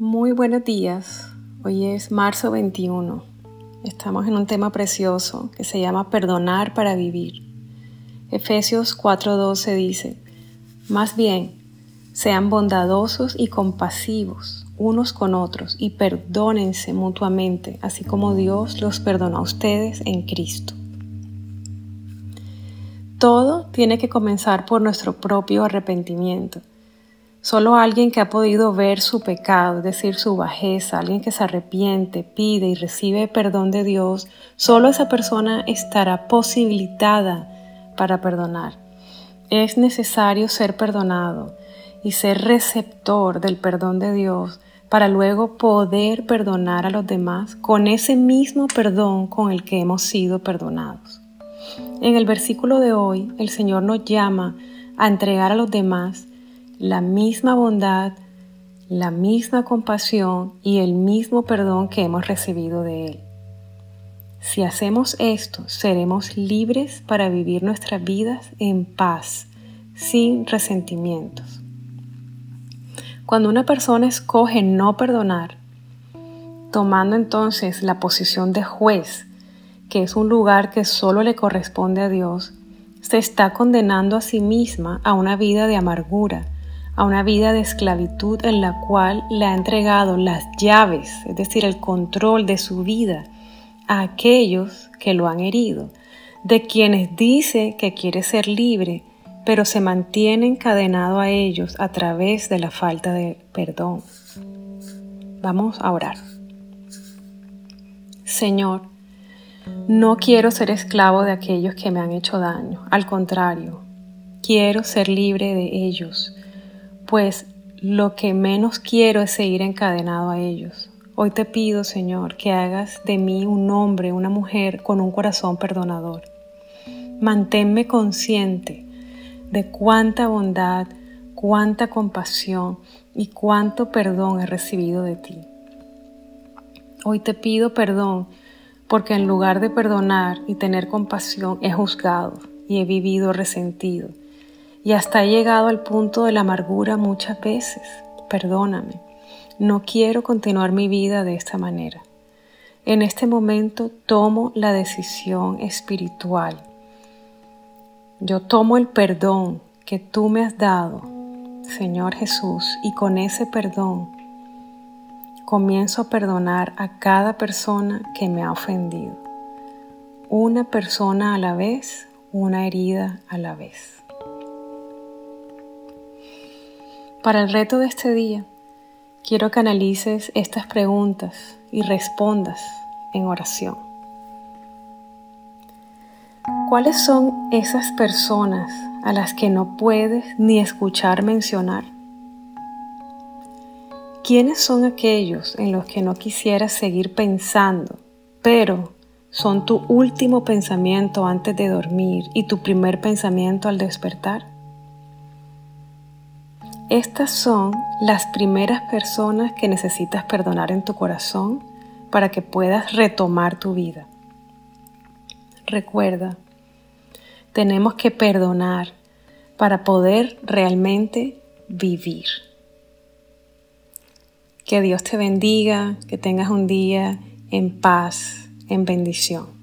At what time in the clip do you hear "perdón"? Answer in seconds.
33.28-33.70, 43.56-43.98, 48.66-49.28, 61.42-61.90, 103.54-104.02, 133.90-134.40, 137.74-138.28, 158.86-159.60, 163.46-164.20